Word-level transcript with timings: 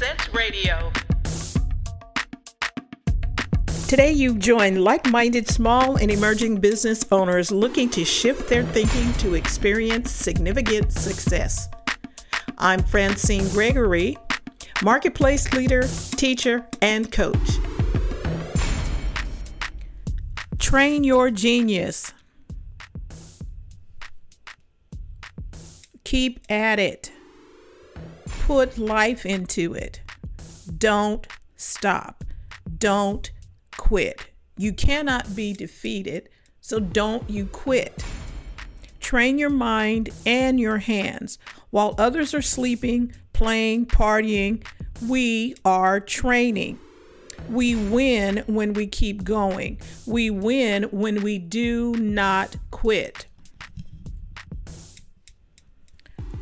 Sense 0.00 0.32
Radio. 0.32 0.90
Today, 3.86 4.12
you've 4.12 4.38
joined 4.38 4.82
like 4.82 5.10
minded 5.10 5.46
small 5.46 5.96
and 5.96 6.10
emerging 6.10 6.56
business 6.56 7.04
owners 7.12 7.50
looking 7.52 7.90
to 7.90 8.02
shift 8.02 8.48
their 8.48 8.62
thinking 8.62 9.12
to 9.18 9.34
experience 9.34 10.10
significant 10.10 10.90
success. 10.90 11.68
I'm 12.56 12.82
Francine 12.82 13.46
Gregory, 13.50 14.16
marketplace 14.82 15.52
leader, 15.52 15.86
teacher, 16.12 16.66
and 16.80 17.12
coach. 17.12 17.58
Train 20.58 21.04
your 21.04 21.30
genius. 21.30 22.14
Keep 26.04 26.40
at 26.48 26.78
it. 26.78 27.12
Put 28.50 28.78
life 28.78 29.24
into 29.24 29.74
it. 29.74 30.00
Don't 30.76 31.24
stop. 31.54 32.24
Don't 32.78 33.30
quit. 33.76 34.26
You 34.56 34.72
cannot 34.72 35.36
be 35.36 35.52
defeated, 35.52 36.28
so 36.60 36.80
don't 36.80 37.30
you 37.30 37.46
quit. 37.46 38.04
Train 38.98 39.38
your 39.38 39.50
mind 39.50 40.08
and 40.26 40.58
your 40.58 40.78
hands. 40.78 41.38
While 41.70 41.94
others 41.96 42.34
are 42.34 42.42
sleeping, 42.42 43.12
playing, 43.32 43.86
partying, 43.86 44.66
we 45.06 45.54
are 45.64 46.00
training. 46.00 46.80
We 47.48 47.76
win 47.76 48.42
when 48.48 48.72
we 48.72 48.88
keep 48.88 49.22
going. 49.22 49.78
We 50.06 50.28
win 50.28 50.82
when 50.90 51.22
we 51.22 51.38
do 51.38 51.94
not 51.94 52.56
quit. 52.72 53.28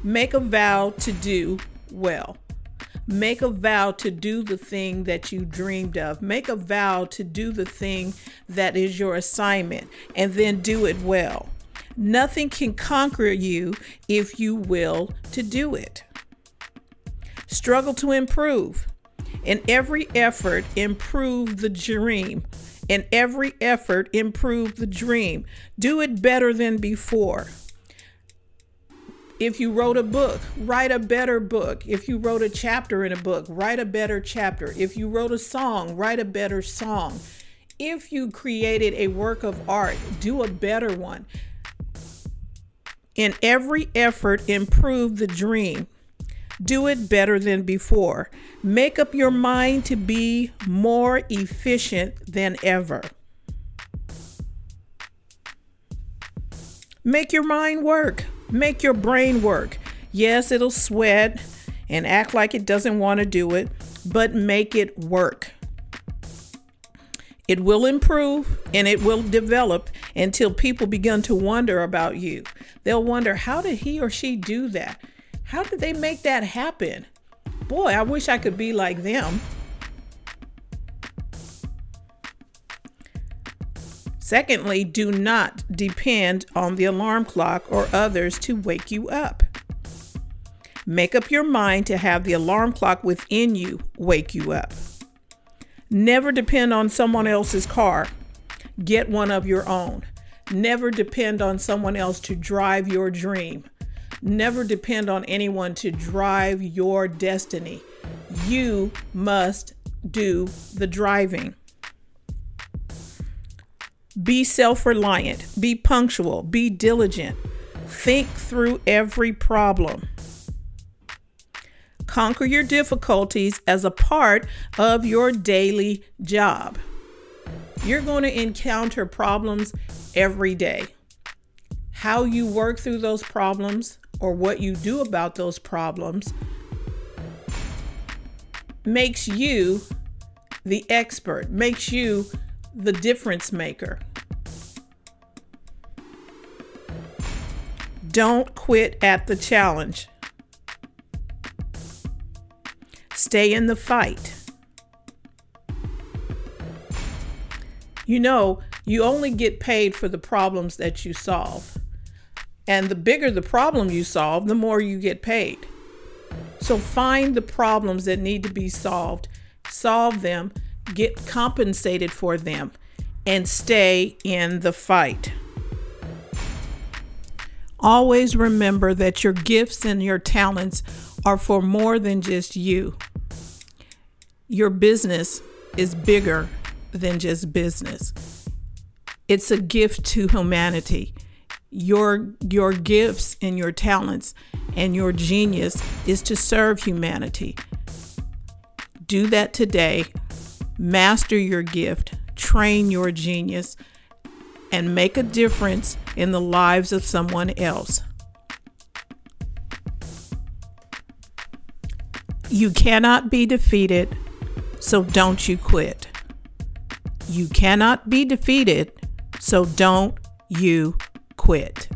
Make 0.02 0.32
a 0.32 0.40
vow 0.40 0.94
to 1.00 1.12
do 1.12 1.58
well. 1.92 2.36
Make 3.06 3.40
a 3.40 3.48
vow 3.48 3.92
to 3.92 4.10
do 4.10 4.42
the 4.42 4.58
thing 4.58 5.04
that 5.04 5.32
you 5.32 5.46
dreamed 5.46 5.96
of. 5.96 6.20
Make 6.20 6.48
a 6.48 6.56
vow 6.56 7.06
to 7.06 7.24
do 7.24 7.52
the 7.52 7.64
thing 7.64 8.12
that 8.48 8.76
is 8.76 8.98
your 8.98 9.14
assignment 9.14 9.88
and 10.14 10.34
then 10.34 10.60
do 10.60 10.84
it 10.84 11.00
well. 11.00 11.48
Nothing 11.96 12.50
can 12.50 12.74
conquer 12.74 13.26
you 13.26 13.74
if 14.08 14.38
you 14.38 14.54
will 14.54 15.10
to 15.32 15.42
do 15.42 15.74
it. 15.74 16.04
Struggle 17.46 17.94
to 17.94 18.12
improve. 18.12 18.86
In 19.42 19.62
every 19.68 20.06
effort, 20.14 20.64
improve 20.76 21.62
the 21.62 21.70
dream. 21.70 22.44
In 22.88 23.06
every 23.10 23.54
effort, 23.60 24.10
improve 24.12 24.76
the 24.76 24.86
dream. 24.86 25.46
Do 25.78 26.00
it 26.00 26.20
better 26.20 26.52
than 26.52 26.76
before. 26.76 27.48
If 29.40 29.60
you 29.60 29.70
wrote 29.70 29.96
a 29.96 30.02
book, 30.02 30.40
write 30.58 30.90
a 30.90 30.98
better 30.98 31.38
book. 31.38 31.86
If 31.86 32.08
you 32.08 32.18
wrote 32.18 32.42
a 32.42 32.48
chapter 32.48 33.04
in 33.04 33.12
a 33.12 33.16
book, 33.16 33.46
write 33.48 33.78
a 33.78 33.84
better 33.84 34.20
chapter. 34.20 34.74
If 34.76 34.96
you 34.96 35.08
wrote 35.08 35.30
a 35.30 35.38
song, 35.38 35.96
write 35.96 36.18
a 36.18 36.24
better 36.24 36.60
song. 36.60 37.20
If 37.78 38.10
you 38.10 38.32
created 38.32 38.94
a 38.94 39.06
work 39.08 39.44
of 39.44 39.68
art, 39.70 39.96
do 40.18 40.42
a 40.42 40.48
better 40.48 40.96
one. 40.96 41.24
In 43.14 43.34
every 43.40 43.88
effort, 43.94 44.48
improve 44.48 45.18
the 45.18 45.28
dream. 45.28 45.86
Do 46.60 46.88
it 46.88 47.08
better 47.08 47.38
than 47.38 47.62
before. 47.62 48.30
Make 48.64 48.98
up 48.98 49.14
your 49.14 49.30
mind 49.30 49.84
to 49.84 49.94
be 49.94 50.50
more 50.66 51.22
efficient 51.28 52.14
than 52.26 52.56
ever. 52.64 53.02
Make 57.04 57.32
your 57.32 57.46
mind 57.46 57.84
work. 57.84 58.24
Make 58.50 58.82
your 58.82 58.94
brain 58.94 59.42
work. 59.42 59.78
Yes, 60.12 60.50
it'll 60.50 60.70
sweat 60.70 61.42
and 61.88 62.06
act 62.06 62.34
like 62.34 62.54
it 62.54 62.64
doesn't 62.66 62.98
want 62.98 63.20
to 63.20 63.26
do 63.26 63.54
it, 63.54 63.68
but 64.06 64.34
make 64.34 64.74
it 64.74 64.98
work. 64.98 65.52
It 67.46 67.60
will 67.60 67.86
improve 67.86 68.60
and 68.74 68.86
it 68.86 69.02
will 69.02 69.22
develop 69.22 69.88
until 70.14 70.52
people 70.52 70.86
begin 70.86 71.22
to 71.22 71.34
wonder 71.34 71.82
about 71.82 72.18
you. 72.18 72.44
They'll 72.84 73.04
wonder, 73.04 73.34
how 73.34 73.62
did 73.62 73.78
he 73.78 74.00
or 74.00 74.10
she 74.10 74.36
do 74.36 74.68
that? 74.70 75.00
How 75.44 75.62
did 75.62 75.80
they 75.80 75.94
make 75.94 76.22
that 76.22 76.44
happen? 76.44 77.06
Boy, 77.66 77.92
I 77.92 78.02
wish 78.02 78.28
I 78.28 78.38
could 78.38 78.56
be 78.56 78.72
like 78.72 79.02
them. 79.02 79.40
Secondly, 84.28 84.84
do 84.84 85.10
not 85.10 85.64
depend 85.70 86.44
on 86.54 86.76
the 86.76 86.84
alarm 86.84 87.24
clock 87.24 87.64
or 87.70 87.88
others 87.94 88.38
to 88.40 88.60
wake 88.60 88.90
you 88.90 89.08
up. 89.08 89.42
Make 90.84 91.14
up 91.14 91.30
your 91.30 91.44
mind 91.44 91.86
to 91.86 91.96
have 91.96 92.24
the 92.24 92.34
alarm 92.34 92.74
clock 92.74 93.02
within 93.02 93.54
you 93.54 93.80
wake 93.96 94.34
you 94.34 94.52
up. 94.52 94.74
Never 95.88 96.30
depend 96.30 96.74
on 96.74 96.90
someone 96.90 97.26
else's 97.26 97.64
car. 97.64 98.06
Get 98.84 99.08
one 99.08 99.30
of 99.30 99.46
your 99.46 99.66
own. 99.66 100.04
Never 100.52 100.90
depend 100.90 101.40
on 101.40 101.58
someone 101.58 101.96
else 101.96 102.20
to 102.20 102.36
drive 102.36 102.86
your 102.86 103.10
dream. 103.10 103.64
Never 104.20 104.62
depend 104.62 105.08
on 105.08 105.24
anyone 105.24 105.74
to 105.76 105.90
drive 105.90 106.60
your 106.60 107.08
destiny. 107.08 107.80
You 108.46 108.92
must 109.14 109.72
do 110.10 110.50
the 110.74 110.86
driving. 110.86 111.54
Be 114.22 114.42
self 114.42 114.84
reliant, 114.84 115.46
be 115.60 115.74
punctual, 115.74 116.42
be 116.42 116.70
diligent. 116.70 117.36
Think 117.86 118.28
through 118.28 118.80
every 118.86 119.32
problem. 119.32 120.08
Conquer 122.06 122.46
your 122.46 122.62
difficulties 122.62 123.60
as 123.66 123.84
a 123.84 123.90
part 123.90 124.46
of 124.78 125.04
your 125.04 125.30
daily 125.30 126.02
job. 126.22 126.78
You're 127.84 128.00
going 128.00 128.24
to 128.24 128.42
encounter 128.42 129.06
problems 129.06 129.72
every 130.14 130.54
day. 130.54 130.86
How 131.92 132.24
you 132.24 132.46
work 132.46 132.80
through 132.80 132.98
those 132.98 133.22
problems 133.22 133.98
or 134.20 134.32
what 134.32 134.60
you 134.60 134.74
do 134.74 135.00
about 135.00 135.34
those 135.34 135.58
problems 135.58 136.32
makes 138.84 139.28
you 139.28 139.80
the 140.64 140.84
expert, 140.90 141.50
makes 141.50 141.92
you 141.92 142.26
the 142.74 142.92
difference 142.92 143.52
maker. 143.52 143.98
Don't 148.10 148.54
quit 148.54 148.98
at 149.02 149.26
the 149.26 149.36
challenge. 149.36 150.08
Stay 153.14 153.52
in 153.52 153.66
the 153.66 153.76
fight. 153.76 154.44
You 158.06 158.20
know, 158.20 158.60
you 158.84 159.02
only 159.02 159.30
get 159.30 159.60
paid 159.60 159.94
for 159.94 160.08
the 160.08 160.18
problems 160.18 160.76
that 160.76 161.04
you 161.04 161.12
solve. 161.12 161.76
And 162.66 162.88
the 162.88 162.94
bigger 162.94 163.30
the 163.30 163.42
problem 163.42 163.90
you 163.90 164.04
solve, 164.04 164.46
the 164.46 164.54
more 164.54 164.80
you 164.80 164.98
get 164.98 165.20
paid. 165.20 165.58
So 166.60 166.78
find 166.78 167.34
the 167.34 167.42
problems 167.42 168.04
that 168.06 168.18
need 168.18 168.42
to 168.44 168.52
be 168.52 168.68
solved, 168.68 169.28
solve 169.68 170.22
them, 170.22 170.52
get 170.94 171.26
compensated 171.26 172.12
for 172.12 172.36
them, 172.36 172.72
and 173.26 173.48
stay 173.48 174.16
in 174.24 174.60
the 174.60 174.72
fight. 174.72 175.32
Always 177.80 178.34
remember 178.34 178.94
that 178.94 179.22
your 179.22 179.32
gifts 179.32 179.84
and 179.84 180.02
your 180.02 180.18
talents 180.18 180.82
are 181.24 181.38
for 181.38 181.62
more 181.62 181.98
than 181.98 182.20
just 182.20 182.56
you. 182.56 182.96
Your 184.48 184.70
business 184.70 185.42
is 185.76 185.94
bigger 185.94 186.48
than 186.92 187.18
just 187.18 187.52
business. 187.52 188.48
It's 189.28 189.50
a 189.50 189.60
gift 189.60 190.04
to 190.06 190.26
humanity. 190.28 191.14
Your 191.70 192.34
your 192.48 192.72
gifts 192.72 193.36
and 193.42 193.58
your 193.58 193.72
talents 193.72 194.34
and 194.74 194.96
your 194.96 195.12
genius 195.12 195.82
is 196.06 196.22
to 196.22 196.34
serve 196.34 196.82
humanity. 196.82 197.56
Do 199.06 199.26
that 199.28 199.52
today. 199.52 200.06
Master 200.78 201.36
your 201.36 201.62
gift, 201.62 202.14
train 202.36 202.90
your 202.90 203.10
genius, 203.10 203.76
and 204.72 204.94
make 204.94 205.16
a 205.16 205.22
difference 205.22 205.96
in 206.16 206.32
the 206.32 206.40
lives 206.40 206.92
of 206.92 207.04
someone 207.04 207.50
else. 207.58 208.02
You 212.50 212.70
cannot 212.70 213.30
be 213.30 213.46
defeated, 213.46 214.16
so 214.80 215.02
don't 215.02 215.48
you 215.48 215.58
quit. 215.58 216.06
You 217.28 217.48
cannot 217.48 218.08
be 218.08 218.24
defeated, 218.24 218.92
so 219.38 219.66
don't 219.66 220.14
you 220.48 220.96
quit. 221.36 221.88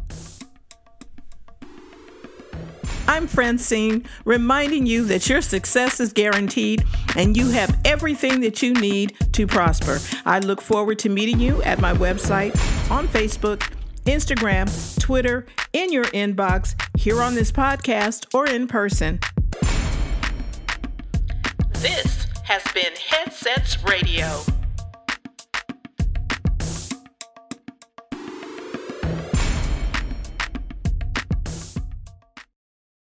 I'm 3.12 3.26
Francine, 3.26 4.08
reminding 4.24 4.86
you 4.86 5.04
that 5.04 5.28
your 5.28 5.42
success 5.42 6.00
is 6.00 6.14
guaranteed 6.14 6.82
and 7.14 7.36
you 7.36 7.50
have 7.50 7.78
everything 7.84 8.40
that 8.40 8.62
you 8.62 8.72
need 8.72 9.14
to 9.32 9.46
prosper. 9.46 9.98
I 10.24 10.38
look 10.38 10.62
forward 10.62 10.98
to 11.00 11.10
meeting 11.10 11.38
you 11.38 11.62
at 11.62 11.78
my 11.78 11.92
website, 11.92 12.56
on 12.90 13.06
Facebook, 13.08 13.70
Instagram, 14.06 14.98
Twitter, 14.98 15.44
in 15.74 15.92
your 15.92 16.04
inbox, 16.04 16.74
here 16.96 17.20
on 17.20 17.34
this 17.34 17.52
podcast, 17.52 18.34
or 18.34 18.48
in 18.48 18.66
person. 18.66 19.20
This 21.80 22.26
has 22.44 22.62
been 22.72 22.94
Headsets 22.94 23.84
Radio. 23.86 24.51